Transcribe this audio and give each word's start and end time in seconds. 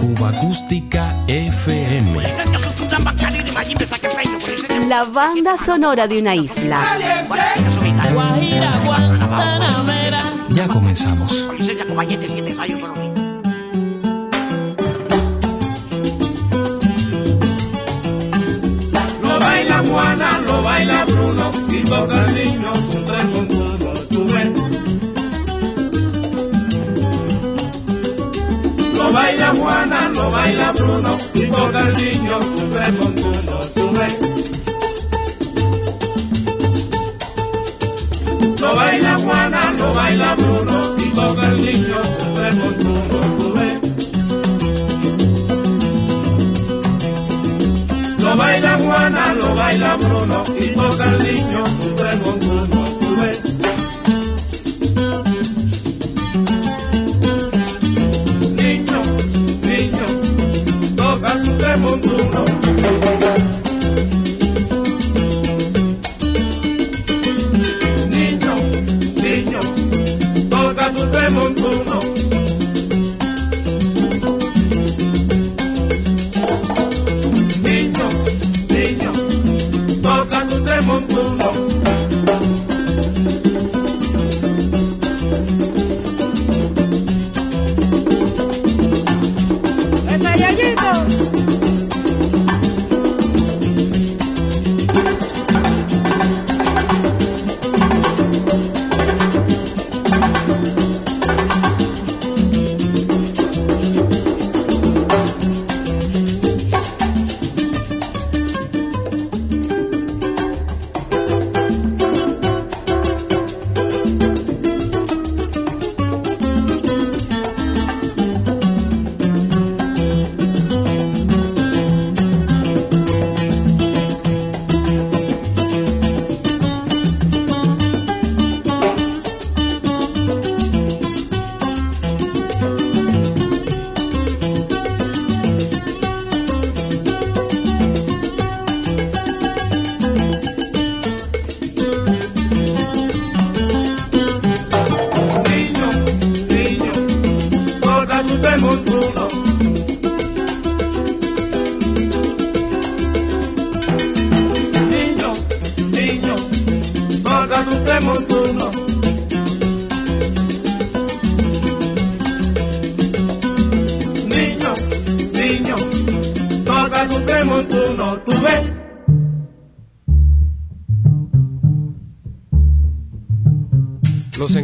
Cuba 0.00 0.30
Acústica 0.30 1.24
FM. 1.28 2.20
La 4.88 5.04
banda 5.04 5.56
sonora 5.56 6.08
de 6.08 6.18
una 6.18 6.34
isla. 6.34 6.80
Ya 10.50 10.66
comenzamos. 10.66 11.48
Lo 19.22 19.38
baila 19.38 19.82
Juana, 19.86 20.40
lo 20.40 20.62
baila 20.64 21.04
Bruno, 21.04 21.50
y 21.68 21.84
toca 21.84 22.24
el 22.24 22.34
niño 22.34 22.61
baila 29.42 29.60
Juana, 29.60 30.08
lo 30.10 30.30
baila 30.30 30.72
Bruno, 30.72 31.18
y 31.34 31.46
toca 31.46 31.80
el 31.80 31.96
niño 31.96 32.38
tres 32.72 32.92
con 32.92 33.12
uno. 33.18 33.56
Lo 38.60 38.76
baila 38.76 39.18
Juana, 39.18 39.74
lo 39.78 39.94
baila 39.94 40.34
Bruno, 40.36 40.96
y 40.96 41.08
toca 41.10 41.46
el 41.48 41.56
niño 41.56 41.96
tres 42.34 42.54
con 42.54 42.86
uno. 42.86 43.22
Lo 48.18 48.36
baila 48.36 48.78
Juana, 48.78 49.34
lo 49.34 49.54
baila 49.56 49.96
Bruno 49.96 50.44
y 50.58 50.66
toca 50.68 51.04
el 51.04 51.18
niño 51.18 51.64
tres 51.96 52.16
con 52.16 52.41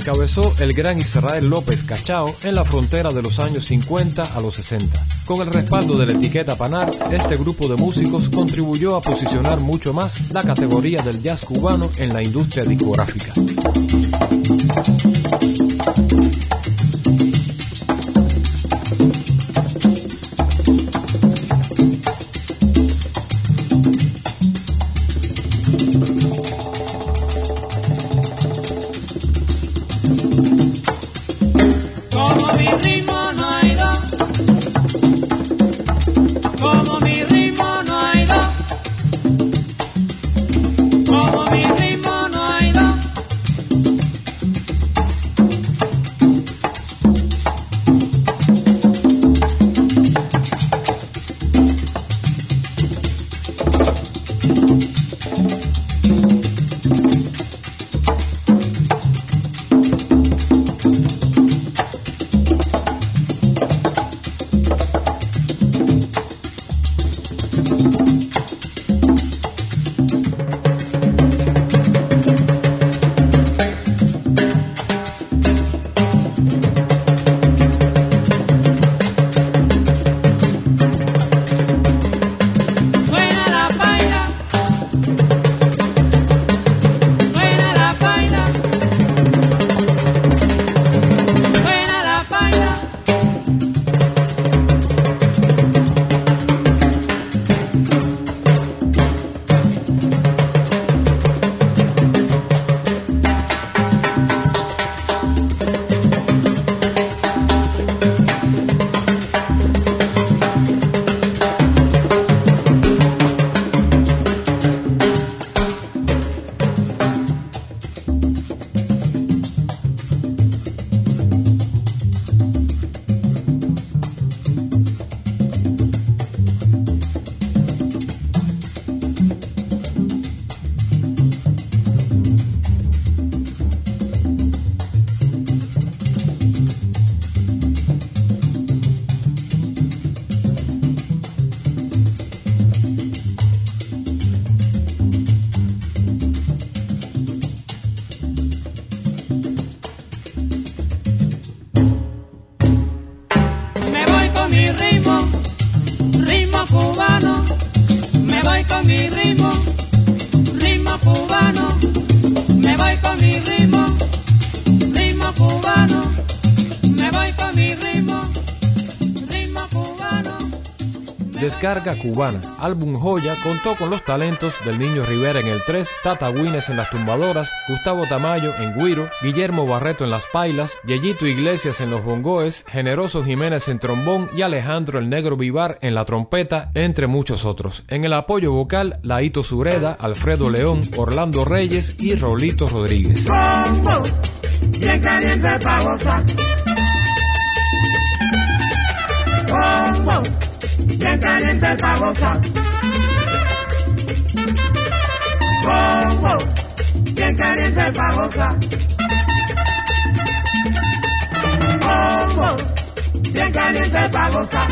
encabezó 0.08 0.54
el 0.60 0.72
gran 0.72 0.98
Israel 0.98 1.50
López 1.50 1.82
Cachao 1.82 2.34
en 2.42 2.54
la 2.54 2.64
frontera 2.64 3.10
de 3.10 3.20
los 3.20 3.38
años 3.38 3.66
50 3.66 4.24
a 4.34 4.40
los 4.40 4.54
60. 4.54 5.06
Con 5.26 5.46
el 5.46 5.52
respaldo 5.52 5.98
de 5.98 6.06
la 6.06 6.12
etiqueta 6.12 6.56
Panar, 6.56 6.90
este 7.12 7.36
grupo 7.36 7.68
de 7.68 7.76
músicos 7.76 8.30
contribuyó 8.30 8.96
a 8.96 9.02
posicionar 9.02 9.60
mucho 9.60 9.92
más 9.92 10.32
la 10.32 10.42
categoría 10.42 11.02
del 11.02 11.22
jazz 11.22 11.44
cubano 11.44 11.90
en 11.98 12.14
la 12.14 12.22
industria 12.22 12.64
discográfica. 12.64 13.34
Cubana, 171.78 172.40
álbum 172.58 172.98
joya, 172.98 173.36
contó 173.42 173.76
con 173.76 173.88
los 173.88 174.04
talentos 174.04 174.54
del 174.64 174.78
Niño 174.78 175.04
Rivera 175.04 175.38
en 175.38 175.46
el 175.46 175.62
3, 175.64 175.88
Tata 176.02 176.30
Guines 176.30 176.68
en 176.68 176.76
las 176.76 176.90
tumbadoras, 176.90 177.52
Gustavo 177.68 178.04
Tamayo 178.06 178.52
en 178.58 178.76
Guiro, 178.76 179.08
Guillermo 179.22 179.64
Barreto 179.66 180.02
en 180.02 180.10
las 180.10 180.26
pailas, 180.26 180.76
Yeyito 180.84 181.26
Iglesias 181.26 181.80
en 181.80 181.90
los 181.90 182.04
bongoes, 182.04 182.64
Generoso 182.66 183.22
Jiménez 183.24 183.68
en 183.68 183.78
trombón 183.78 184.28
y 184.36 184.42
Alejandro 184.42 184.98
el 184.98 185.08
Negro 185.08 185.36
Vivar 185.36 185.78
en 185.80 185.94
la 185.94 186.04
trompeta, 186.04 186.70
entre 186.74 187.06
muchos 187.06 187.44
otros. 187.44 187.84
En 187.88 188.04
el 188.04 188.12
apoyo 188.12 188.50
vocal, 188.52 188.98
Laito 189.02 189.44
Sureda, 189.44 189.96
Alfredo 189.98 190.50
León, 190.50 190.80
Orlando 190.96 191.44
Reyes 191.44 191.94
y 192.00 192.16
Rolito 192.16 192.66
Rodríguez. 192.66 193.24
Bien 194.80 195.00
caliente 195.00 195.48
bien 200.96 201.20
caliente 201.20 201.76
pa' 201.76 201.96
gozar. 201.98 202.40
Bombo, 205.64 206.38
bien 207.14 207.36
caliente 207.36 207.92
pa' 207.92 208.12
gozar. 208.12 208.54
Bombo, 211.84 212.56
bien 213.32 213.52
caliente 213.52 214.08
pa' 214.10 214.30
gozar. 214.30 214.68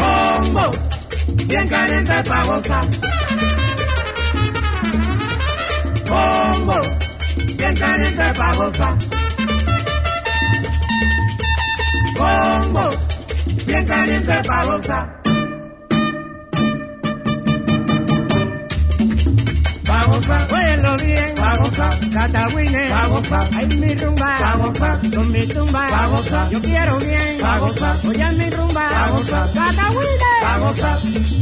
Bombo, 0.00 0.70
bien 1.46 1.68
caliente 1.68 2.22
pa' 2.28 2.44
gozar. 2.44 2.86
Bombo, 6.08 6.80
bien 7.56 7.74
caliente 7.76 8.32
pa' 8.38 8.52
gozar. 8.54 9.17
Bombo, 12.18 12.90
bien 13.66 13.86
caliente 13.86 14.42
pa' 14.48 14.64
gozar. 14.64 15.06
Pa' 19.86 20.04
gozar, 20.06 20.42
óyelo 20.52 20.96
bien, 20.96 21.34
pa' 21.36 21.56
gozar, 21.58 21.94
Catawine, 22.12 22.88
pa' 22.90 23.06
gozar, 23.06 23.48
ay 23.56 23.66
mi 23.78 23.94
rumba, 23.94 24.34
pa' 24.42 24.56
gozar, 24.56 24.98
con 25.14 25.32
mi 25.32 25.46
tumba, 25.46 25.86
pa' 25.88 26.06
gozar, 26.08 26.50
yo 26.50 26.60
quiero 26.60 26.98
bien, 26.98 27.38
pa' 27.40 27.58
gozar, 27.58 27.96
oye 28.08 28.28
mi 28.38 28.50
rumba, 28.50 28.88
pa' 28.90 29.10
gozar, 29.12 29.46
Catawine, 29.54 30.32
pa' 30.42 30.58
gozar. 30.58 31.37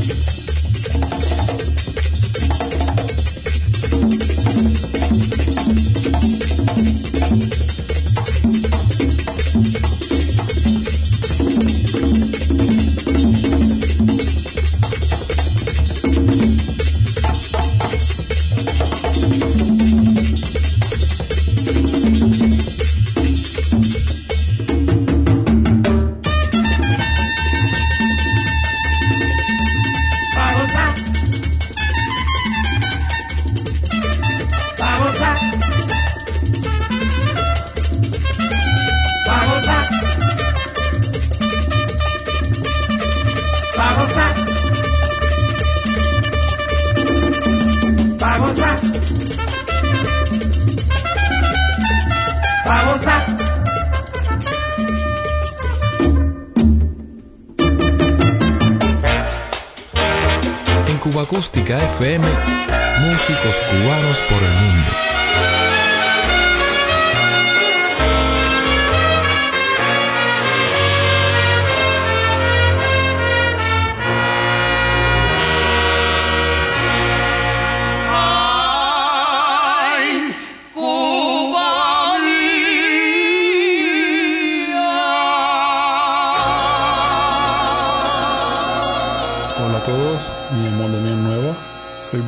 Músicos 62.99 63.61
cubanos 63.61 64.23
por 64.23 64.43
el 64.43 64.53
mundo. 64.53 65.26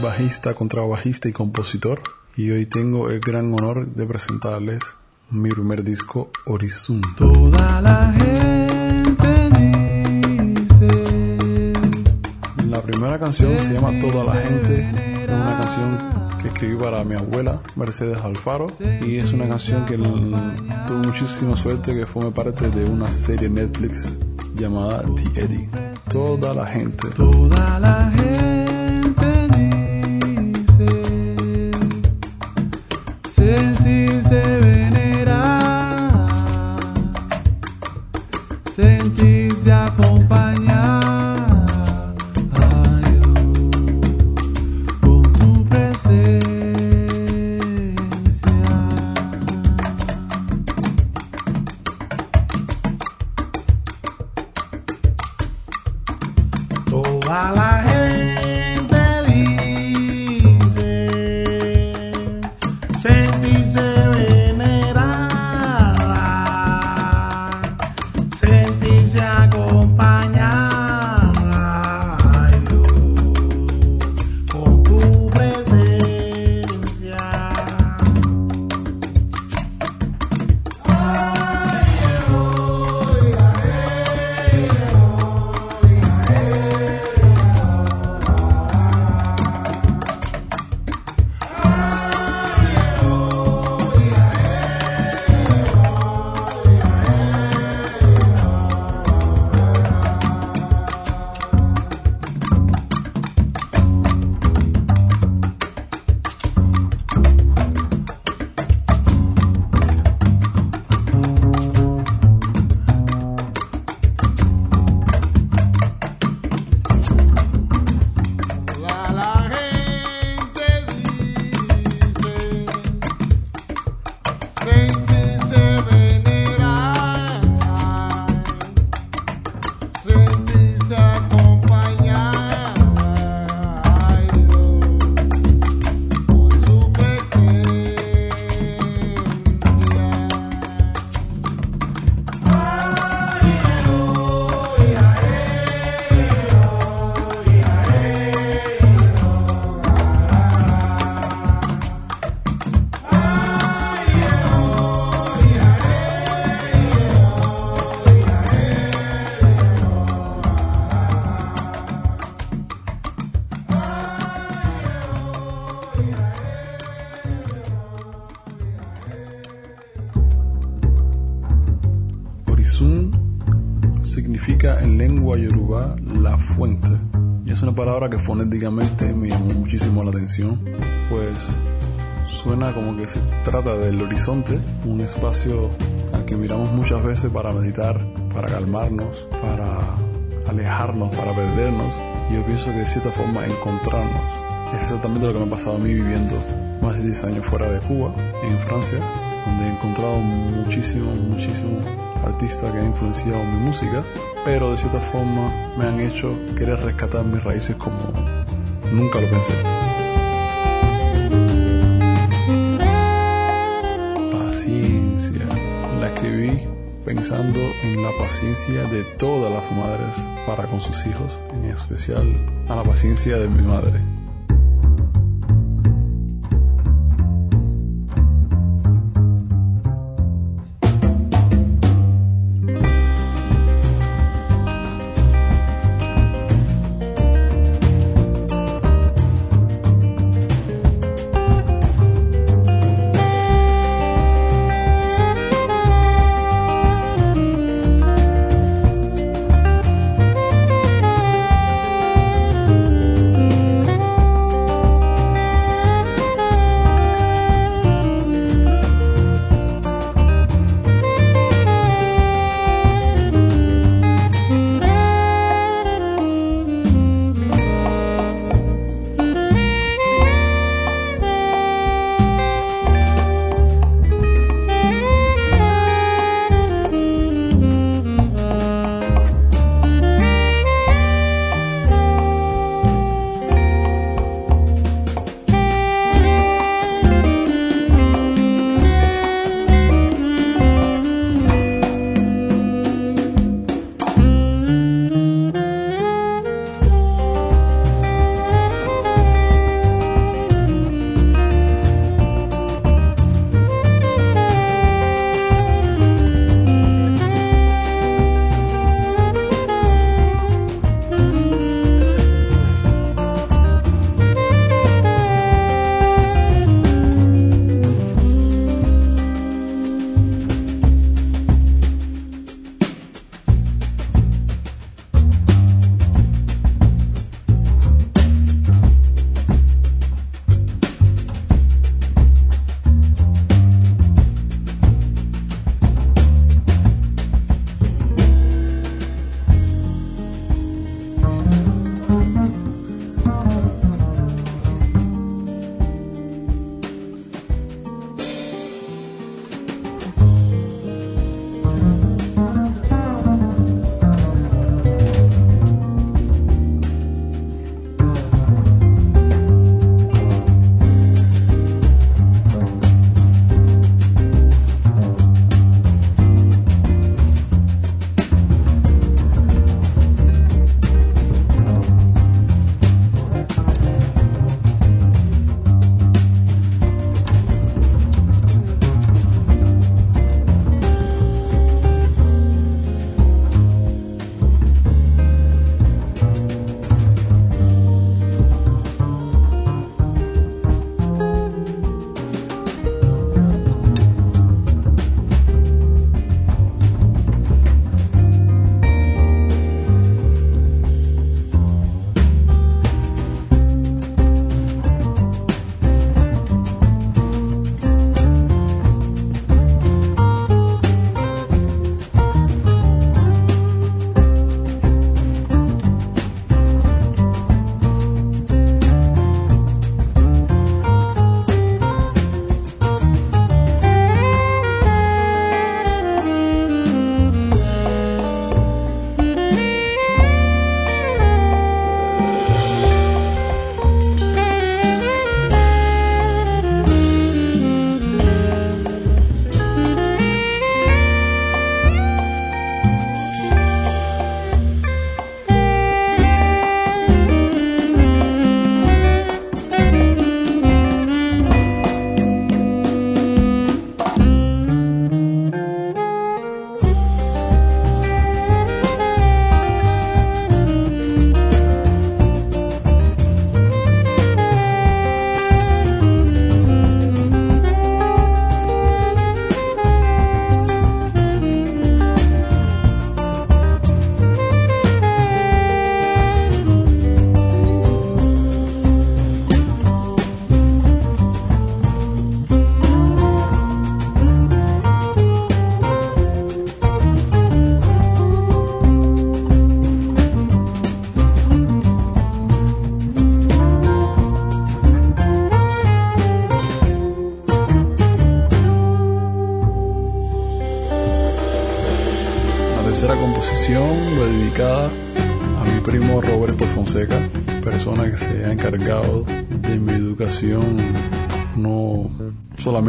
Bajista, 0.02 0.54
contrabajista 0.54 1.28
y 1.28 1.32
compositor. 1.32 2.02
Y 2.36 2.50
hoy 2.50 2.66
tengo 2.66 3.10
el 3.10 3.20
gran 3.20 3.52
honor 3.52 3.86
de 3.86 4.06
presentarles 4.06 4.80
mi 5.30 5.50
primer 5.50 5.82
disco, 5.82 6.30
Horizonte. 6.46 7.08
Toda 7.16 7.80
la 7.80 8.12
gente 8.12 9.50
dice 10.54 11.72
La 12.66 12.80
primera 12.82 13.18
canción 13.18 13.56
se 13.56 13.74
llama 13.74 14.00
Toda 14.00 14.24
la 14.24 14.40
gente. 14.40 14.90
Es 15.24 15.28
una 15.28 15.60
canción 15.60 15.98
que 16.40 16.48
escribí 16.48 16.76
para 16.76 17.04
mi 17.04 17.14
abuela, 17.14 17.60
Mercedes 17.76 18.18
Alfaro. 18.22 18.68
Y 19.04 19.16
es 19.16 19.32
una 19.32 19.48
canción 19.48 19.84
que 19.86 19.96
tuve 19.96 21.06
muchísima 21.06 21.56
suerte 21.56 21.94
que 21.94 22.06
forme 22.06 22.30
parte 22.30 22.70
de 22.70 22.84
una 22.84 23.10
serie 23.10 23.48
Netflix 23.48 24.14
llamada 24.54 25.02
The 25.02 25.42
Eddie. 25.42 25.68
Toda 26.10 26.54
la 26.54 26.66
gente. 26.66 27.08
Toda 27.10 27.80
la 27.80 28.10
gente 28.10 28.57
significa 174.38 174.80
en 174.80 174.98
lengua 174.98 175.36
yoruba 175.36 175.96
la 176.20 176.38
fuente. 176.38 176.88
Y 177.44 177.50
es 177.50 177.60
una 177.62 177.74
palabra 177.74 178.08
que 178.08 178.18
fonéticamente 178.18 179.12
me 179.12 179.28
llamó 179.28 179.46
muchísimo 179.46 180.04
la 180.04 180.10
atención, 180.10 180.60
pues 181.10 181.30
suena 182.28 182.72
como 182.72 182.96
que 182.96 183.08
se 183.08 183.20
trata 183.42 183.76
del 183.76 184.00
horizonte, 184.00 184.58
un 184.84 185.00
espacio 185.00 185.70
al 186.12 186.24
que 186.24 186.36
miramos 186.36 186.70
muchas 186.72 187.02
veces 187.02 187.30
para 187.30 187.52
meditar, 187.52 188.00
para 188.32 188.46
calmarnos, 188.46 189.26
para 189.42 189.78
alejarnos, 190.48 191.14
para 191.16 191.34
perdernos. 191.34 191.94
Y 192.30 192.34
yo 192.34 192.46
pienso 192.46 192.66
que 192.66 192.78
de 192.78 192.86
cierta 192.86 193.10
forma 193.10 193.44
encontrarnos. 193.44 194.22
Es 194.74 194.82
exactamente 194.82 195.26
lo 195.26 195.32
que 195.32 195.38
me 195.40 195.46
ha 195.46 195.50
pasado 195.50 195.76
a 195.76 195.78
mí 195.78 195.94
viviendo 195.94 196.36
más 196.80 196.94
de 196.96 197.02
10 197.02 197.24
años 197.24 197.46
fuera 197.46 197.72
de 197.72 197.80
Cuba, 197.80 198.14
en 198.44 198.58
Francia, 198.68 199.00
donde 199.46 199.64
he 199.64 199.72
encontrado 199.72 200.16
muchísimos, 200.20 201.18
muchísimos 201.18 202.07
artistas 202.24 202.72
que 202.72 202.78
han 202.78 202.86
influenciado 202.86 203.44
mi 203.44 203.60
música, 203.60 204.04
pero 204.44 204.70
de 204.70 204.78
cierta 204.78 205.00
forma 205.00 205.50
me 205.76 205.84
han 205.84 206.00
hecho 206.00 206.34
querer 206.56 206.80
rescatar 206.80 207.24
mis 207.24 207.42
raíces 207.42 207.76
como 207.76 208.12
nunca 208.92 209.20
lo 209.20 209.28
pensé. 209.28 209.52
Paciencia. 214.32 215.48
La 216.00 216.08
escribí 216.08 216.66
pensando 217.04 217.60
en 217.82 218.02
la 218.02 218.10
paciencia 218.18 218.82
de 218.84 219.02
todas 219.18 219.52
las 219.52 219.72
madres 219.72 220.14
para 220.46 220.64
con 220.64 220.80
sus 220.80 220.96
hijos, 221.06 221.32
en 221.54 221.64
especial 221.66 222.32
a 222.68 222.76
la 222.76 222.82
paciencia 222.82 223.38
de 223.38 223.48
mi 223.48 223.62
madre. 223.62 224.17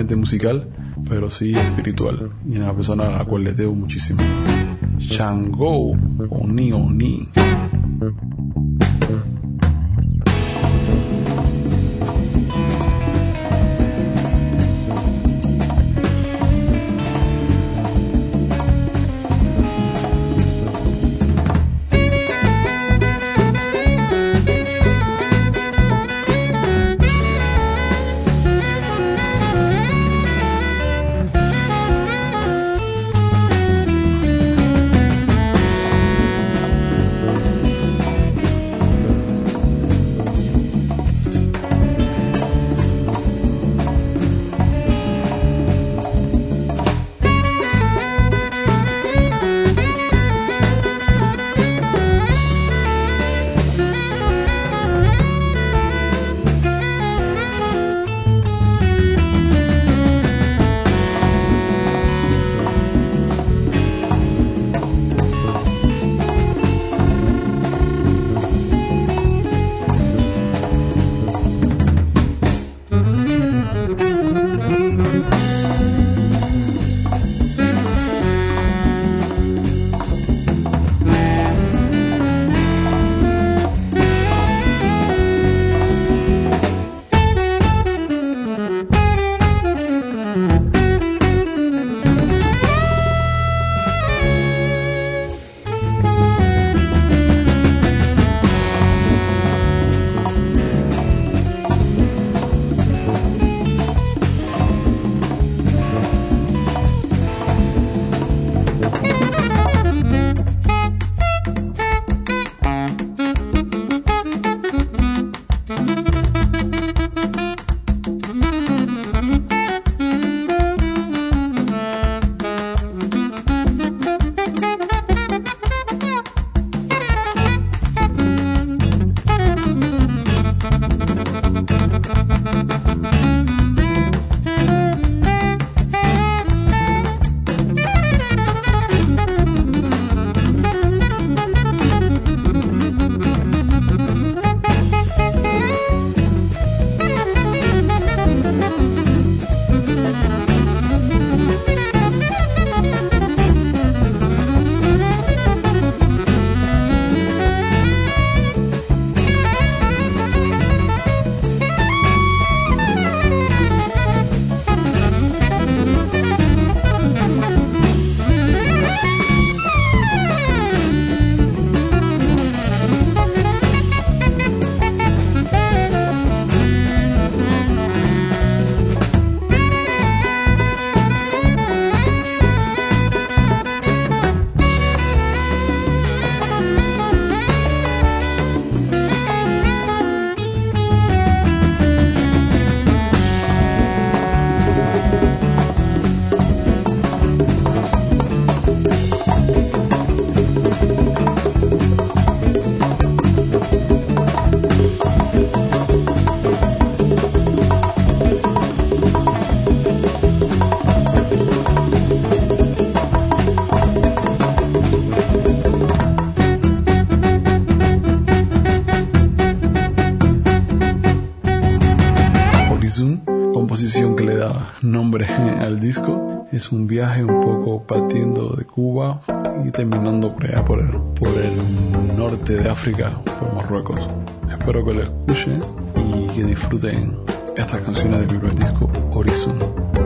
Solamente 0.10 0.16
musical, 0.16 0.68
pero 1.08 1.30
sí 1.30 1.54
espiritual. 1.54 2.32
Y 2.48 2.58
una 2.58 2.74
persona 2.74 3.08
a 3.08 3.20
la 3.20 3.26
cual 3.26 3.44
le 3.44 3.54
debo 3.54 3.76
muchísimo. 3.76 4.22
Shango 4.98 5.92
Oni 6.30 6.72
Oni. 6.72 7.39
De 232.54 232.68
África, 232.68 233.12
por 233.40 233.54
Marruecos. 233.54 234.00
Espero 234.50 234.84
que 234.84 234.94
lo 234.96 235.02
escuchen 235.04 235.62
y 235.96 236.28
que 236.34 236.44
disfruten 236.44 237.16
estas 237.56 237.82
canciones 237.82 238.20
del 238.22 238.28
primer 238.28 238.56
disco, 238.56 238.90
Horizon. 239.12 239.99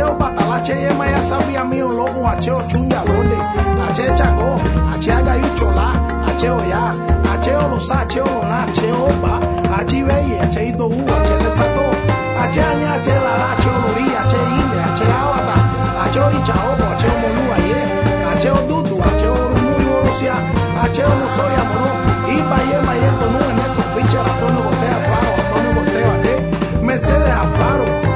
acheo 0.00 0.14
batalá, 0.14 0.62
yema 0.66 1.06
ya 1.06 1.22
sabia 1.22 1.64
mío 1.64 1.88
lobo, 1.88 2.26
acheo 2.26 2.62
chunyalone, 2.68 3.36
ache 3.88 4.04
chango, 4.16 4.58
ache 4.94 5.12
agayuchola, 5.12 5.92
chéo 6.40 6.58
ya, 6.70 6.88
a 7.32 7.38
cheo 7.44 7.68
lo 7.68 7.76
acheo 7.76 8.06
chéo 8.08 8.24
acheo 8.24 8.24
lona, 8.24 8.66
chéo 8.72 9.08
ba, 9.22 9.40
achi 9.78 10.02
veye, 10.02 10.40
ache 10.40 10.68
idobu, 10.68 11.04
ache 11.04 11.36
desato, 11.44 11.84
ache 12.42 12.60
aña, 12.62 12.94
ache 12.94 13.14
lara, 13.24 13.46
ache 13.52 13.68
olori, 13.76 14.06
ache 14.20 14.38
ine, 14.60 14.78
ache 14.88 15.06
alata, 15.20 15.56
ache 16.04 16.20
orichaobo, 16.20 16.84
ache 16.92 17.08
omolua 17.14 17.56
ye, 17.68 17.80
chéo 18.40 18.56
tutu 18.68 18.94
chéo 18.96 19.04
ache 19.04 19.04
odudu, 19.04 19.04
ache 19.04 19.28
orumuru 19.28 19.90
orosia, 20.00 20.34
ache 20.82 21.02
olosoya 21.04 21.62
moro, 21.72 21.94
iba 22.36 22.58
ye 22.70 22.78
maye 22.86 23.10
tonu 23.20 23.38
en 23.50 23.58
esto 23.64 23.82
ficha, 23.94 24.20
atono 24.24 24.60
gotea 24.64 24.98
faro, 25.08 25.32
tono 25.52 25.70
gotea 25.76 26.14
de, 26.24 26.34
me 26.86 26.98
cede 26.98 27.30
a 27.30 27.44
faro, 27.56 28.09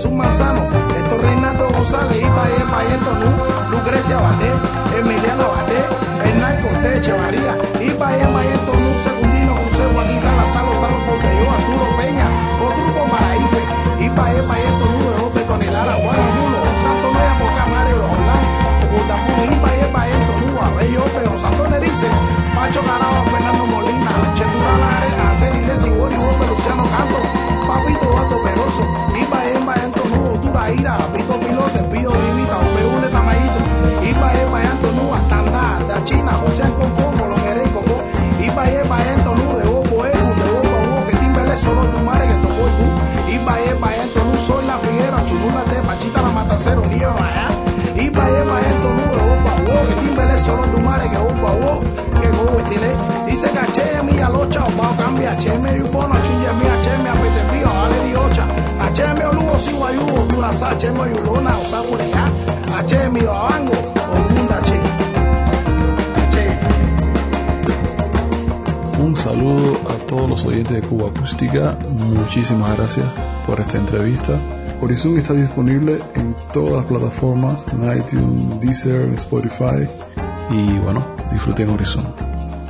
Jesús 0.00 0.16
Manzano, 0.16 0.62
esto 0.96 1.18
Reinaldo 1.18 1.68
González, 1.68 2.16
Itaye 2.16 2.64
Payeto, 2.72 3.10
Lu, 3.20 3.76
Lucrecia 3.76 4.16
Valdés, 4.16 4.56
Emiliano 4.96 5.44
Valdés, 5.52 5.84
Hernán 6.24 6.56
Cortés, 6.62 6.98
Echevarría, 7.00 7.52
Ipaye 7.84 8.24
Payeto, 8.32 8.72
Lu, 8.80 8.90
Segundino, 9.04 9.52
José 9.60 9.84
Joaquín 9.92 10.18
Salazar, 10.18 10.64
Lozano 10.64 10.96
Fortelló, 11.04 11.52
Arturo 11.52 11.84
Peña, 12.00 12.26
Otruco 12.64 13.00
Maraífe, 13.12 13.60
pues. 13.60 14.06
Ipaye 14.06 14.42
Payeto, 14.42 14.84
Lu, 14.88 14.98
de 15.04 15.20
Ope, 15.20 15.40
Tonelada, 15.40 15.92
Juan 15.92 16.16
Lulo, 16.16 16.60
Santo 16.80 17.08
Mea, 17.12 17.36
Pocamario, 17.36 17.96
Los 18.00 18.16
Blancos, 18.24 18.88
Botafú, 18.88 19.32
Ipaye 19.52 19.84
Payeto, 19.92 20.32
Lu, 20.40 20.48
Abello, 20.64 21.04
Peo, 21.12 21.38
Santo 21.38 21.68
Nerice, 21.68 22.08
Pacho 22.56 22.80
Caraba, 22.88 23.20
Fernando 23.28 23.66
Molina, 23.66 24.12
Chetura 24.32 24.72
La 24.80 24.96
Arena, 24.96 25.34
Celi, 25.36 25.60
Lessi, 25.66 25.90
Bori, 25.90 26.16
Luciano 26.16 26.84
Canto, 26.88 27.20
Papito 27.68 28.08
Gato 28.16 28.42
Peroso, 28.42 28.82
Ipaye 29.12 29.58
Payeto, 29.60 29.79
futura 30.40 30.70
ira, 30.70 30.96
pito 31.12 31.38
pilote, 31.38 31.82
pido 31.92 32.10
divita, 32.10 32.56
peule 32.74 33.08
tamayito, 33.08 33.60
iba 34.02 34.32
e 34.32 34.44
bayanto 34.50 34.88
nu 34.92 35.12
hasta 35.12 35.38
de 35.86 36.04
China, 36.04 36.32
José 36.32 36.64
Cocomo, 36.78 37.26
lo 37.28 37.36
queré 37.44 37.62
coco, 37.74 38.02
iba 38.42 38.64
e 38.64 38.82
bayanto 38.88 39.34
nu 39.34 39.58
de 39.58 39.66
opo 39.68 40.06
e, 40.06 40.10
de 40.10 40.46
opo 40.58 40.76
a 40.98 41.06
que 41.06 41.16
timbele 41.16 41.56
solo 41.56 41.82
tu 41.92 41.98
madre 42.04 42.26
que 42.28 42.34
tocó 42.40 42.64
tú, 42.76 42.86
iba 43.30 43.60
e 43.60 43.74
bayanto 43.74 44.24
nu 44.24 44.40
soy 44.40 44.64
la 44.64 44.78
figuera, 44.78 45.18
chulula 45.26 45.62
de 45.64 45.78
pachita 45.82 46.22
la 46.22 46.30
matancero, 46.30 46.82
ni 46.86 46.96
iba 46.96 47.12
e 47.96 48.02
iba 48.04 48.24
e 48.28 48.42
bayanto 48.50 48.88
nu 48.96 49.04
de 49.12 49.20
opo 49.32 49.48
a 49.52 49.82
que 49.88 49.94
timbele 50.02 50.38
solo 50.38 50.62
tu 50.72 50.80
madre 50.80 51.10
que 51.10 51.18
opo 51.18 51.46
a 51.48 52.20
que 52.20 52.28
go 52.36 52.44
tile, 52.68 52.90
dice 53.26 53.50
caché 53.50 54.02
mi 54.02 54.18
alocha, 54.20 54.64
o 54.64 54.70
va 54.76 54.88
a 54.88 54.96
cambiar, 54.96 55.36
che 55.36 55.58
me 55.58 55.76
y 55.76 55.82
bono, 55.82 56.14
chunye 56.24 56.50
mi, 56.58 56.66
che 56.82 56.96
me 57.02 57.08
apete 57.10 57.42
pío, 57.50 57.68
ale 57.68 57.98
diocha, 58.08 58.59
Osaburea, 60.50 62.26
H, 62.76 63.10
mi 63.10 63.20
Ogunda, 63.20 64.58
H, 64.58 64.72
H, 66.26 66.38
Un 68.98 69.14
saludo 69.14 69.80
a 69.88 69.94
todos 70.08 70.28
los 70.28 70.44
oyentes 70.44 70.74
de 70.74 70.82
Cuba 70.82 71.10
Acústica. 71.10 71.78
Muchísimas 71.88 72.76
gracias 72.76 73.06
por 73.46 73.60
esta 73.60 73.78
entrevista. 73.78 74.40
Horizon 74.82 75.18
está 75.18 75.34
disponible 75.34 76.00
en 76.16 76.34
todas 76.52 76.72
las 76.72 76.84
plataformas, 76.86 77.58
en 77.72 77.96
iTunes, 77.96 78.60
Deezer, 78.60 79.14
Spotify. 79.14 79.88
Y 80.50 80.78
bueno, 80.78 81.04
disfruten 81.30 81.70
Horizon. 81.70 82.04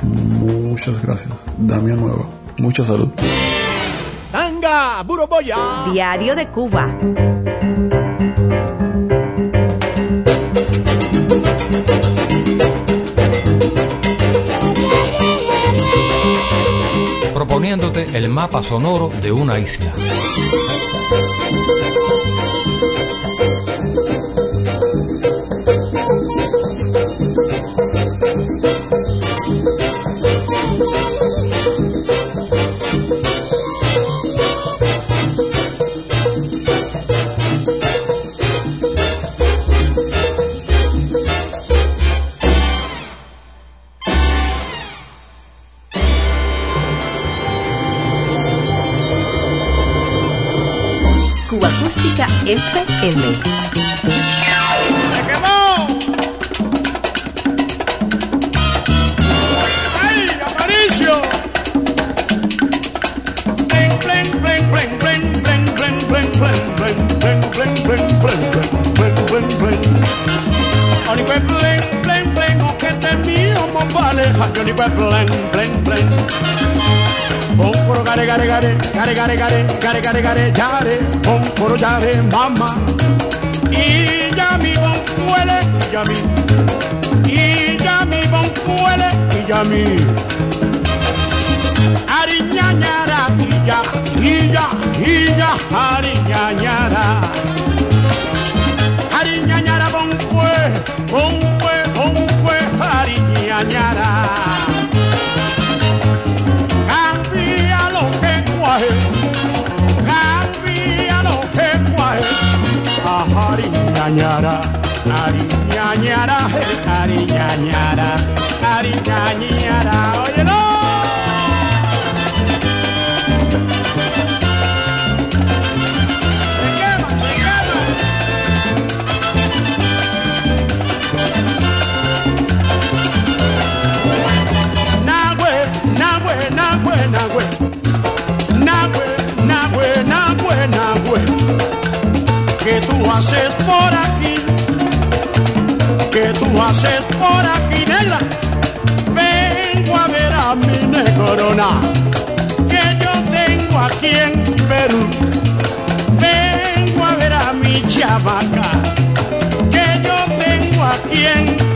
Muchas 0.03 1.01
gracias. 1.01 1.33
Damián 1.57 1.99
Nueva. 1.99 2.25
Mucha 2.59 2.83
salud. 2.85 3.09
Tanga, 4.31 5.01
Buroboya. 5.01 5.57
Diario 5.91 6.35
de 6.35 6.47
Cuba. 6.49 6.95
El 17.71 18.27
mapa 18.27 18.61
sonoro 18.61 19.09
de 19.21 19.31
una 19.31 19.57
isla. 19.57 19.93
In 53.03 53.15
me. 53.15 53.60
Mío, 73.81 73.93
mo 73.93 73.99
vale, 73.99 74.23
Oni 74.59 74.73
pues 74.73 74.95
blen, 74.95 75.25
blen, 75.51 75.83
blen. 75.83 76.09
Bon 77.55 77.71
poro 77.87 78.03
gare 78.03 78.25
gare 78.25 78.47
gare, 78.47 78.77
gare 78.93 79.13
gare 79.13 79.35
gare, 79.35 79.65
gare 79.81 80.01
gare 80.01 80.21
gare, 80.21 80.53
yare, 80.55 80.99
bon 81.23 81.41
poro 81.55 81.75
yare, 81.75 82.21
mama. 82.31 82.75
Y 83.71 84.35
ya 84.35 84.57
mi 84.57 84.73
bon 84.73 84.99
cuele, 85.27 85.59
y 85.79 85.91
ya 85.91 86.03
mi. 86.03 86.17
Y 87.31 87.77
ya 87.77 88.05
mi 88.05 88.27
bon 88.27 88.47
cuele, 88.65 89.09
y 89.37 89.47
ya 89.47 89.63
mi. 89.63 89.83
Ariñañara, 92.07 93.27
y 93.39 93.65
ya, 93.65 93.81
y 94.19 94.51
ya, 94.51 94.67
y 94.99 95.25
ya, 95.37 95.51
ariñañara. 95.71 97.21
Ariñañara 99.19 99.87
bon 99.89 100.09
cue, 100.29 100.55
bon 101.11 101.39
cue, 101.39 101.50
ñañara, 114.15 114.59
ari 115.23 115.39
ñañara, 115.73 116.37
ari 116.99 117.25
ñañara, 117.25 118.09
ari 118.75 118.91
ñañara, 119.07 120.11
óyelo. 120.23 120.61
que 142.63 142.79
tú 142.81 143.11
haces 143.11 143.50
¿Qué 146.71 146.77
tú 146.77 146.87
haces 146.87 147.01
por 147.17 147.45
aquí, 147.45 147.83
negra? 147.85 148.19
Vengo 149.13 149.97
a 149.97 150.07
ver 150.07 150.33
a 150.33 150.55
mi 150.55 150.77
negrona 150.87 151.81
que 152.69 152.81
yo 153.03 153.11
tengo 153.29 153.77
aquí 153.77 154.07
en 154.07 154.41
Perú. 154.69 155.05
Vengo 156.17 157.05
a 157.05 157.15
ver 157.15 157.33
a 157.33 157.51
mi 157.51 157.81
chavaca 157.81 158.69
que 159.69 160.01
yo 160.01 160.15
tengo 160.39 160.83
aquí 160.85 161.25
en 161.25 161.45
Perú. 161.45 161.70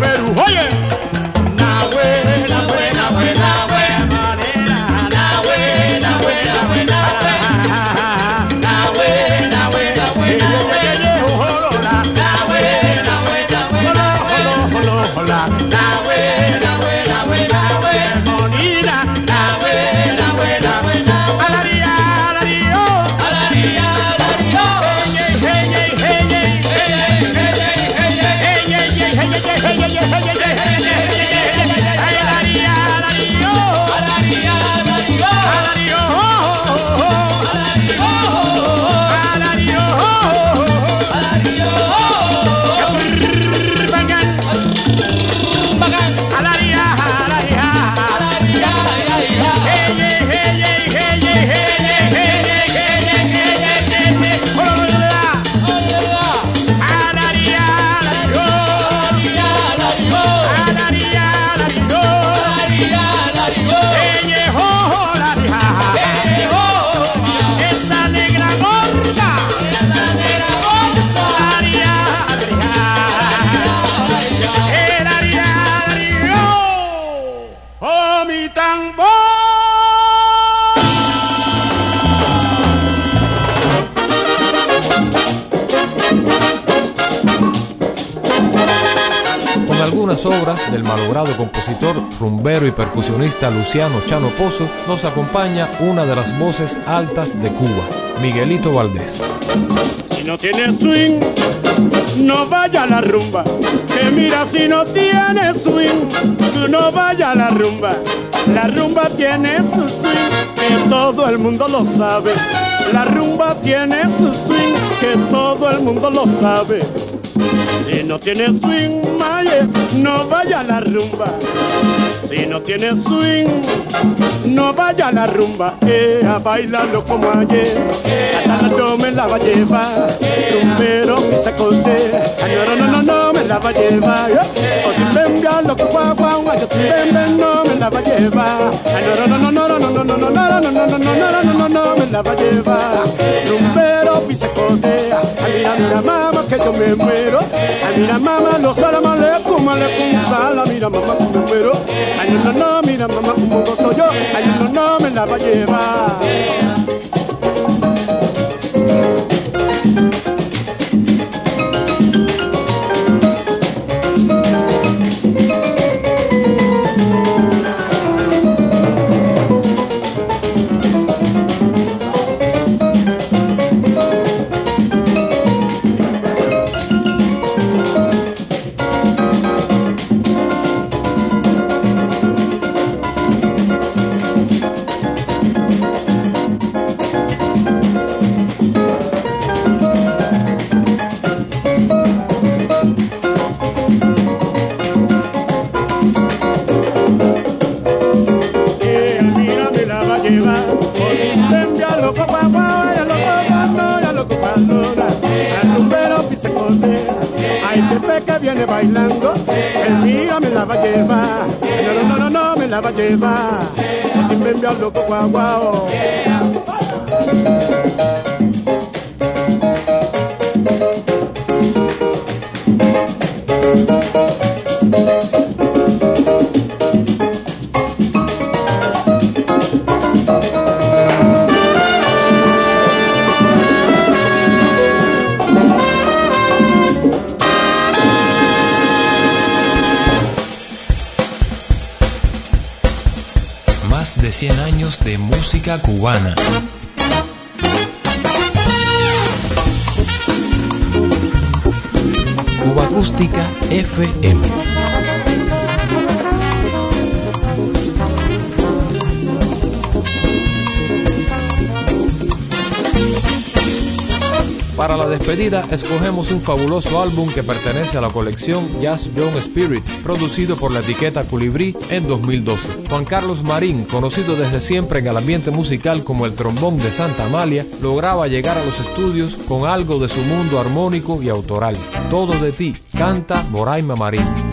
Rumbero 92.19 92.67
y 92.67 92.71
percusionista 92.71 93.49
Luciano 93.49 94.01
Chano 94.06 94.30
Pozo 94.30 94.67
nos 94.88 95.06
acompaña 95.06 95.69
una 95.80 96.06
de 96.06 96.15
las 96.15 96.38
voces 96.38 96.78
altas 96.86 97.41
de 97.41 97.49
Cuba, 97.49 97.88
Miguelito 98.21 98.71
Valdés. 98.71 99.19
Si 100.15 100.23
no 100.23 100.38
tienes 100.38 100.80
swing, 100.80 101.19
no 102.17 102.47
vaya 102.47 102.84
a 102.84 102.88
la 102.88 103.01
rumba. 103.01 103.43
Que 103.43 104.12
mira, 104.12 104.45
si 104.51 104.67
no 104.67 104.86
tienes 104.86 105.62
swing, 105.62 106.10
tú 106.54 106.67
no 106.67 106.91
vaya 106.91 107.32
a 107.32 107.36
la 107.36 107.49
rumba. 107.49 107.93
La 108.54 108.67
rumba 108.67 109.10
tiene 109.10 109.58
su 109.58 109.82
swing, 109.82 110.56
que 110.56 110.89
todo 110.89 111.30
el 111.30 111.38
mundo 111.38 111.67
lo 111.67 111.86
sabe. 111.97 112.32
La 112.93 113.06
rumba 113.06 113.56
tiene 113.62 114.04
su 114.04 114.28
swing, 114.28 114.75
que 114.99 115.17
todo 115.32 115.69
el 115.71 115.82
mundo 115.82 116.10
lo 116.10 116.25
sabe. 116.39 116.84
Si 117.88 118.04
no 118.04 118.17
tienes 118.19 118.52
swing, 118.62 119.02
maye, 119.17 119.63
no 119.93 120.28
vaya 120.28 120.62
a 120.62 120.63
la 120.63 120.80
rumba. 120.80 121.28
Si 122.30 122.45
no 122.45 122.62
tienes 122.62 122.95
swing, 123.04 123.48
no 124.45 124.74
vaya 124.74 125.08
a 125.08 125.12
la 125.12 125.28
rumba, 125.28 125.76
eh, 125.86 126.21
a 126.28 126.39
bailarlo 126.39 127.04
como 127.04 127.30
ayer. 127.32 127.78
Hasta 128.50 128.69
la 128.69 128.98
me 128.98 129.12
la 129.12 129.28
va 129.28 129.36
a 129.36 129.39
llevar, 129.39 130.17
pisa 131.30 131.56
corte. 131.56 132.12
Ay, 132.41 132.56
no, 132.56 132.76
no, 132.76 132.88
no, 132.88 133.02
no, 133.02 133.24
me 133.36 133.43
la 133.45 133.60
va 133.60 133.69
a 133.69 133.74
llevar. 133.74 134.32
O 134.32 135.13
venga 135.13 135.62
lo 135.62 135.76
guau, 135.76 136.50
ay, 136.50 136.60
yo 136.60 136.67
venga, 136.69 137.28
no 137.28 137.63
me 137.63 137.76
la 137.76 137.89
va 137.89 138.00
a 138.00 138.02
llevar. 138.02 138.71
Ay, 138.86 139.04
no, 139.06 139.28
no, 139.28 139.52
no, 139.52 139.52
no, 139.52 139.67
no, 139.67 139.80
no, 139.80 139.89
no, 139.89 140.04
no, 140.04 140.17
no, 140.17 140.30
no, 140.30 140.71
no, 140.71 140.71
no, 140.71 140.98
no, 140.98 141.08
no, 141.08 141.43
no, 141.43 141.54
no, 141.54 141.69
no, 141.69 141.95
me 141.98 142.06
la 142.12 142.21
va 142.21 142.32
a 142.32 142.36
llevar. 142.36 143.04
Rumbero 143.48 144.21
pisa 144.28 144.48
corte. 144.50 145.12
Ay, 145.43 145.54
mira, 145.58 145.76
mira, 145.78 146.02
mamá, 146.02 146.45
que 146.48 146.58
yo 146.58 146.71
me 146.74 146.95
muero. 146.95 147.39
Ay, 147.54 147.98
mira, 147.98 148.17
mamá, 148.19 148.58
los 148.62 148.76
salam 148.78 149.06
aleikum, 149.06 149.67
aleikum 149.67 150.12
salam. 150.30 150.69
Mira, 150.69 150.89
mamá, 150.89 151.17
que 151.17 151.38
me 151.39 151.45
muero. 151.45 151.71
Ay, 152.19 152.32
no, 152.32 152.52
no, 152.52 152.60
no, 152.60 152.82
mira, 152.88 153.08
mamá, 153.08 153.34
como 153.34 153.60
gozo 153.62 153.91
yo. 153.95 154.10
Ay, 154.36 154.45
no, 154.60 154.69
no, 154.69 155.00
me 155.00 155.10
la 155.12 155.26
va 155.26 155.36
a 155.36 155.39
llevar. 155.39 156.85
Que 208.25 208.39
viene 208.39 208.65
bailando, 208.65 209.33
el 209.47 209.93
mira 209.97 210.39
me 210.39 210.49
la 210.49 210.65
va 210.65 210.73
a 210.73 210.83
llevar. 210.83 211.47
No, 212.07 212.17
no, 212.17 212.17
no, 212.17 212.29
no, 212.29 212.55
me 212.55 212.67
la 212.67 212.81
va 212.81 212.89
a 212.89 212.91
llevar. 212.91 213.59
Ven, 214.43 214.61
ya 214.61 214.73
loco, 214.73 215.01
guau, 215.07 215.29
guau. 215.29 215.88
100 244.38 244.60
años 244.60 245.00
de 245.00 245.17
música 245.17 245.82
cubana. 245.82 246.36
Cuba 252.62 252.84
Acústica 252.84 253.50
FM. 253.69 254.74
Para 264.86 264.98
la 264.98 265.08
despedida 265.08 265.65
escogemos 265.71 266.32
un 266.32 266.41
fabuloso 266.41 267.02
álbum 267.02 267.28
que 267.34 267.41
pertenece 267.41 267.98
a 267.98 268.02
la 268.02 268.12
colección 268.12 268.69
Jazz 268.80 269.10
Young 269.15 269.36
Spirit, 269.38 269.84
producido 270.04 270.58
por 270.58 270.71
la 270.71 270.82
etiqueta 270.82 271.24
Colibrí 271.24 271.76
en 271.89 272.08
2012. 272.08 272.88
Juan 272.88 273.04
Carlos 273.04 273.41
Marín, 273.41 273.86
conocido 273.86 274.36
desde 274.36 274.62
siempre 274.62 275.00
en 275.00 275.08
el 275.08 275.17
ambiente 275.17 275.50
musical 275.50 276.04
como 276.04 276.28
el 276.28 276.36
trombón 276.36 276.78
de 276.78 276.91
Santa 276.91 277.26
Amalia, 277.26 277.65
lograba 277.82 278.28
llegar 278.28 278.60
a 278.60 278.63
los 278.63 278.80
estudios 278.80 279.34
con 279.48 279.65
algo 279.65 279.98
de 279.98 280.08
su 280.08 280.21
mundo 280.21 280.60
armónico 280.60 281.19
y 281.19 281.30
autoral. 281.30 281.76
Todo 282.12 282.34
de 282.34 282.52
ti, 282.52 282.76
canta 282.95 283.41
Moraima 283.50 283.95
Marín. 283.95 284.44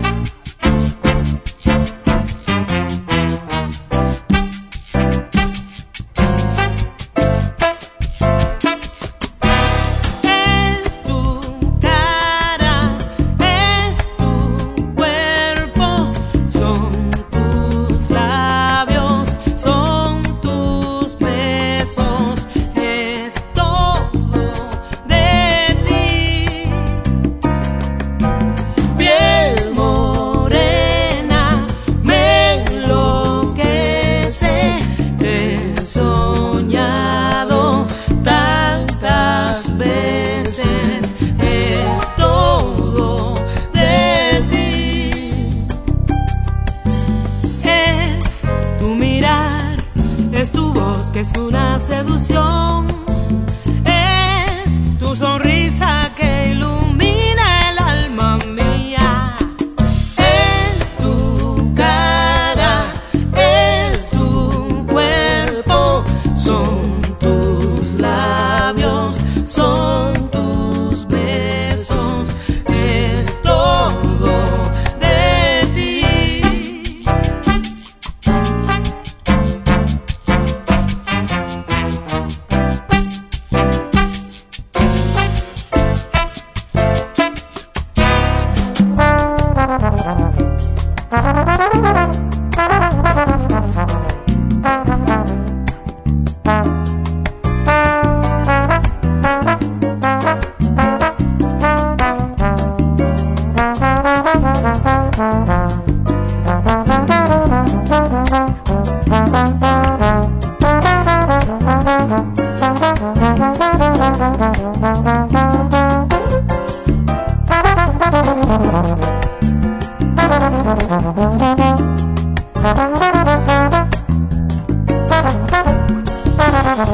Thank 118.52 119.02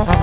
you. 0.08 0.17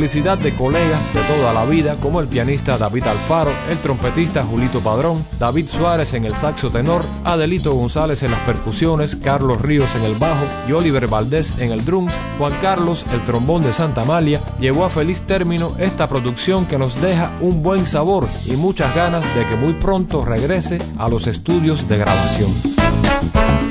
Complicidad 0.00 0.38
de 0.38 0.54
colegas 0.54 1.12
de 1.12 1.20
toda 1.24 1.52
la 1.52 1.66
vida 1.66 1.96
como 1.96 2.20
el 2.20 2.26
pianista 2.26 2.78
David 2.78 3.06
Alfaro, 3.06 3.52
el 3.70 3.76
trompetista 3.80 4.42
Julito 4.42 4.80
Padrón, 4.80 5.26
David 5.38 5.68
Suárez 5.68 6.14
en 6.14 6.24
el 6.24 6.34
saxo 6.36 6.70
tenor, 6.70 7.04
Adelito 7.22 7.74
González 7.74 8.22
en 8.22 8.30
las 8.30 8.40
percusiones, 8.44 9.14
Carlos 9.16 9.60
Ríos 9.60 9.94
en 9.96 10.04
el 10.04 10.14
bajo 10.14 10.46
y 10.66 10.72
Oliver 10.72 11.06
Valdés 11.06 11.52
en 11.58 11.70
el 11.70 11.84
drums, 11.84 12.14
Juan 12.38 12.54
Carlos, 12.62 13.04
el 13.12 13.22
trombón 13.26 13.60
de 13.62 13.74
Santa 13.74 14.00
Amalia, 14.00 14.40
llevó 14.58 14.86
a 14.86 14.88
feliz 14.88 15.20
término 15.26 15.74
esta 15.78 16.08
producción 16.08 16.64
que 16.64 16.78
nos 16.78 16.98
deja 17.02 17.32
un 17.42 17.62
buen 17.62 17.86
sabor 17.86 18.26
y 18.46 18.52
muchas 18.52 18.94
ganas 18.94 19.22
de 19.34 19.44
que 19.44 19.56
muy 19.56 19.74
pronto 19.74 20.24
regrese 20.24 20.78
a 20.96 21.10
los 21.10 21.26
estudios 21.26 21.86
de 21.90 21.98
grabación. 21.98 23.69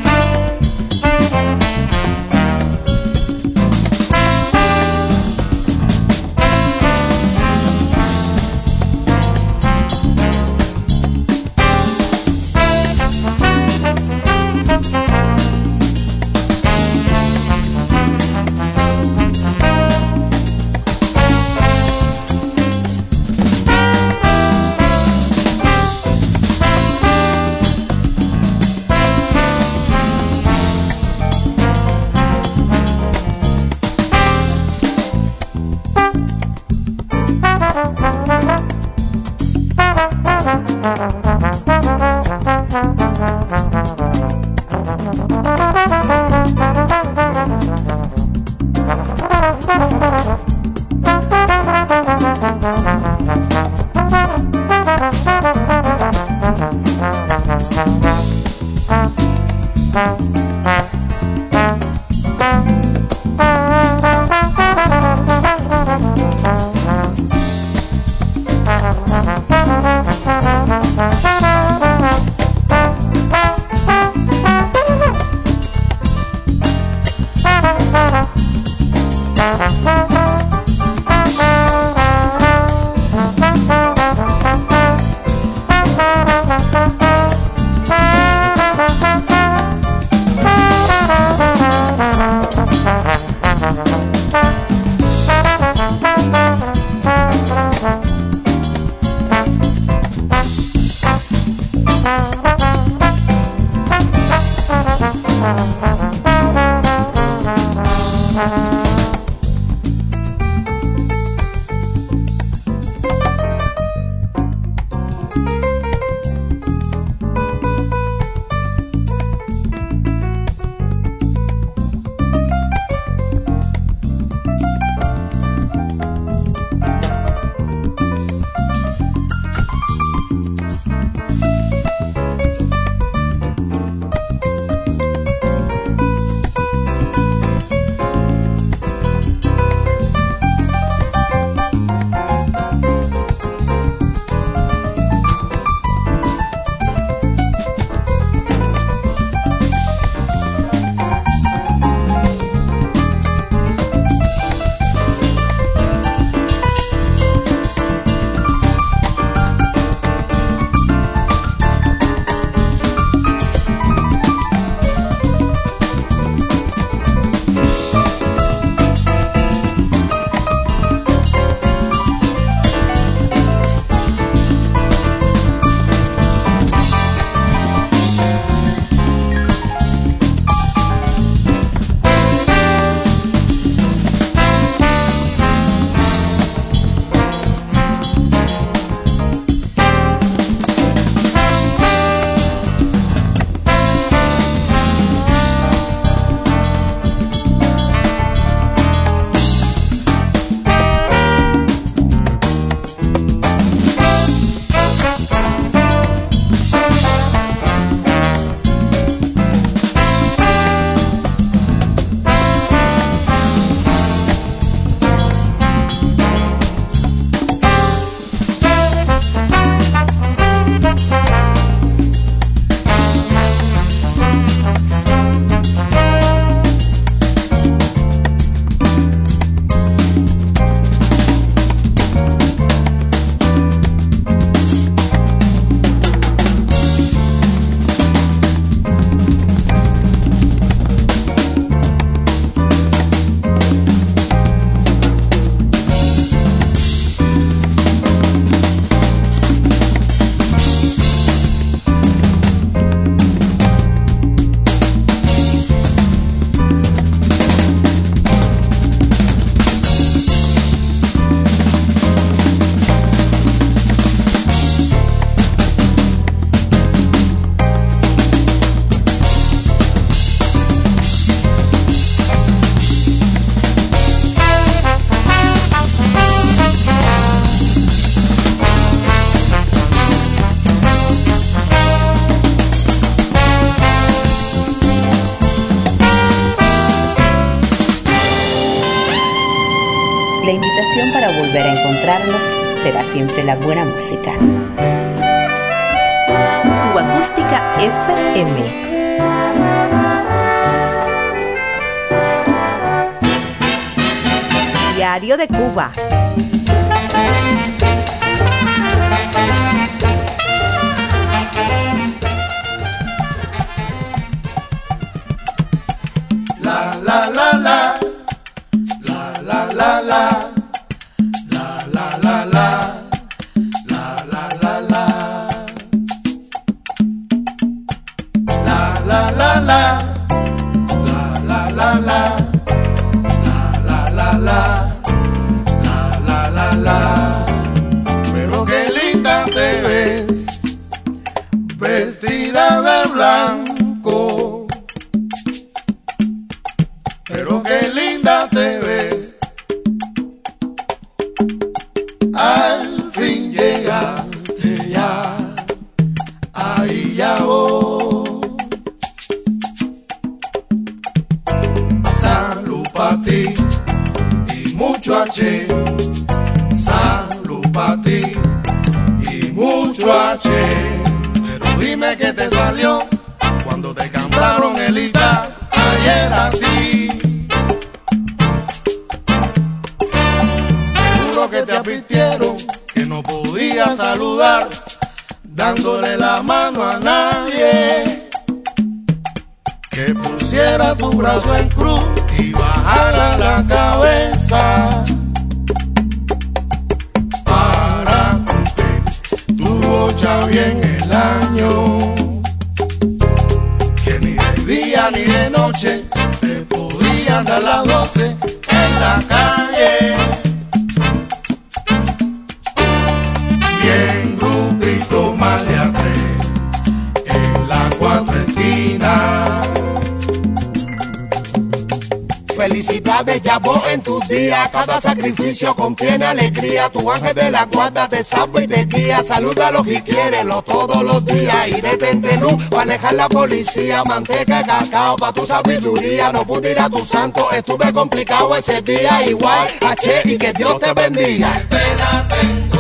Felicidades 422.80 423.41
ya 423.41 423.59
vos 423.59 423.82
en 423.91 424.01
tus 424.01 424.25
días, 424.30 424.69
cada 424.69 425.01
sacrificio 425.01 425.75
contiene 425.75 426.25
alegría. 426.25 426.89
Tu 426.89 427.11
ángel 427.11 427.36
de 427.36 427.51
la 427.51 427.65
guarda 427.65 428.07
te 428.07 428.23
salva 428.23 428.63
y 428.63 428.67
te 428.69 428.86
guía. 428.86 429.21
Salúdalos 429.21 429.86
y 429.86 430.01
quiérelo 430.01 430.61
todos 430.61 431.03
los 431.03 431.25
días. 431.25 431.67
Y 431.67 431.82
detente 431.82 432.38
luz 432.38 432.63
para 432.69 432.84
alejar 432.84 433.15
la 433.15 433.27
policía. 433.27 434.05
Manteca, 434.05 434.65
cacao 434.65 435.17
para 435.17 435.34
tu 435.34 435.45
sabiduría. 435.45 436.32
No 436.32 436.45
pude 436.45 436.71
ir 436.71 436.80
a 436.80 436.89
tu 436.89 437.01
santo, 437.01 437.51
estuve 437.51 437.91
complicado 437.91 438.55
ese 438.55 438.82
día. 438.82 439.27
Igual, 439.27 439.67
H 439.82 440.21
y 440.23 440.38
que 440.38 440.53
Dios 440.53 440.80
te 440.80 440.93
bendiga. 440.93 441.57
Espérate. 441.57 442.78